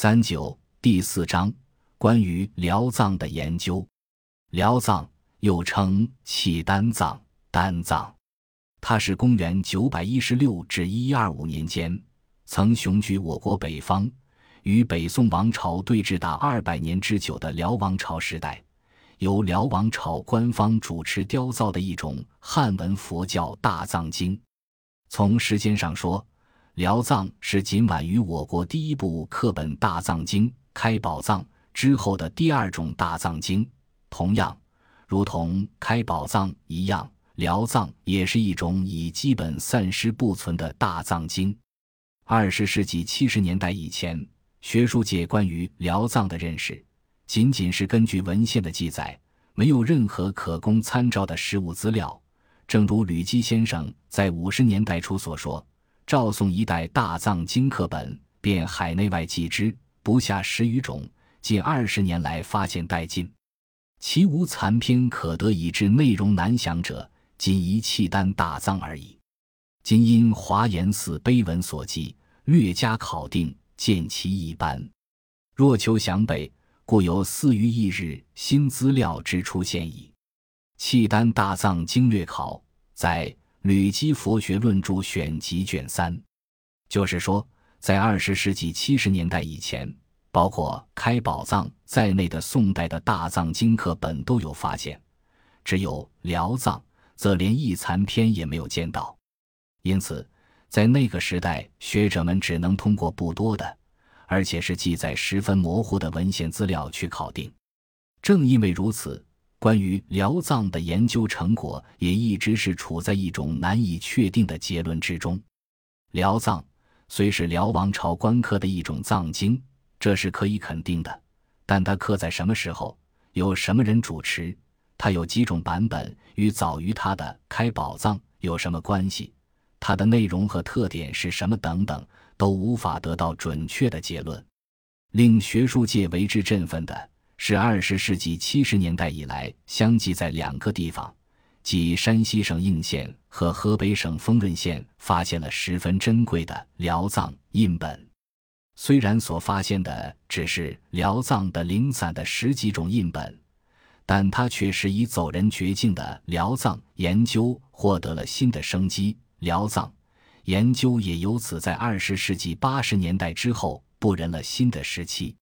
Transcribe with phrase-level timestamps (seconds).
[0.00, 1.52] 三九第四章
[1.98, 3.84] 关于辽藏的研究。
[4.50, 8.14] 辽藏又称契丹藏、丹藏，
[8.80, 12.00] 它是公元九百一十六至一一二五年间
[12.44, 14.08] 曾雄踞我国北方，
[14.62, 18.62] 与北宋王朝对峙达二百年之久的辽王朝时代，
[19.18, 24.40] 由辽王朝官方主持雕造的一种汉文佛教大藏经。
[25.08, 26.24] 从时间上说，
[26.78, 31.42] 辽藏是仅晚于我国第一部课本大藏经《开宝藏》
[31.74, 33.68] 之后的第二种大藏经。
[34.08, 34.56] 同样，
[35.08, 41.52] 如同《开宝藏》一样，辽藏也是一种已基本散失不存的大藏经。
[42.24, 44.24] 二十世纪七十年代以前，
[44.60, 46.80] 学术界关于辽藏的认识，
[47.26, 49.18] 仅仅是根据文献的记载，
[49.54, 52.22] 没有任何可供参照的实物资料。
[52.68, 55.66] 正如吕基先生在五十年代初所说。
[56.08, 61.06] 赵宋一代大藏经课本，遍海内外记之不下十余种，
[61.42, 63.30] 近二十年来发现殆尽，
[64.00, 69.18] 其无残篇可得，以致内容难详者，仅一契丹大藏而已。
[69.82, 72.16] 今因华严寺碑文所记，
[72.46, 74.82] 略加考定，见其一般。
[75.54, 76.50] 若求详备，
[76.86, 80.10] 故有四余一日新资料之出现矣。
[80.78, 82.62] 契丹大藏经略考
[82.94, 83.26] 在。
[83.68, 86.18] 《吕基佛学论著选集》卷三，
[86.88, 87.46] 就是说，
[87.78, 89.94] 在二十世纪七十年代以前，
[90.30, 94.98] 包括开宝藏在内的宋代的大藏经课本都有发现，
[95.64, 96.82] 只有辽藏
[97.14, 99.14] 则连一残篇也没有见到。
[99.82, 100.26] 因此，
[100.70, 103.78] 在那个时代，学者们只能通过不多的，
[104.26, 107.52] 而且是记载十分模糊的文献资料去考定。
[108.22, 109.22] 正因为如此。
[109.58, 115.40] 关于辽藏的研究成果也一直是处在一种难以确定的结论之中。
[116.12, 116.64] 辽藏
[117.08, 119.60] 虽是辽王朝官刻的一种藏经，
[119.98, 121.22] 这是可以肯定的，
[121.66, 122.96] 但它刻在什么时候，
[123.32, 124.56] 由什么人主持，
[124.96, 129.32] 它有几种版本，与早于它的开宝藏有什么关系，
[129.80, 134.42] 它的内容和特点是什么等等，都无法得到准确的结论。
[135.12, 137.10] 令学术界为之振奋的。
[137.40, 141.14] 是二十世纪七十年代以来，相继在两个地方，
[141.62, 148.06] 即山西省应县和河北省丰润县，发现了十分珍贵的辽藏印本。
[148.74, 153.38] 虽然所发现的只是辽藏的零散的十几种印本，
[154.04, 159.16] 但它却是以走人绝境的辽藏研究获得了新的生机。
[159.38, 159.92] 辽藏
[160.44, 165.36] 研究也由此在二十世纪八十年代之后步入了新的时期。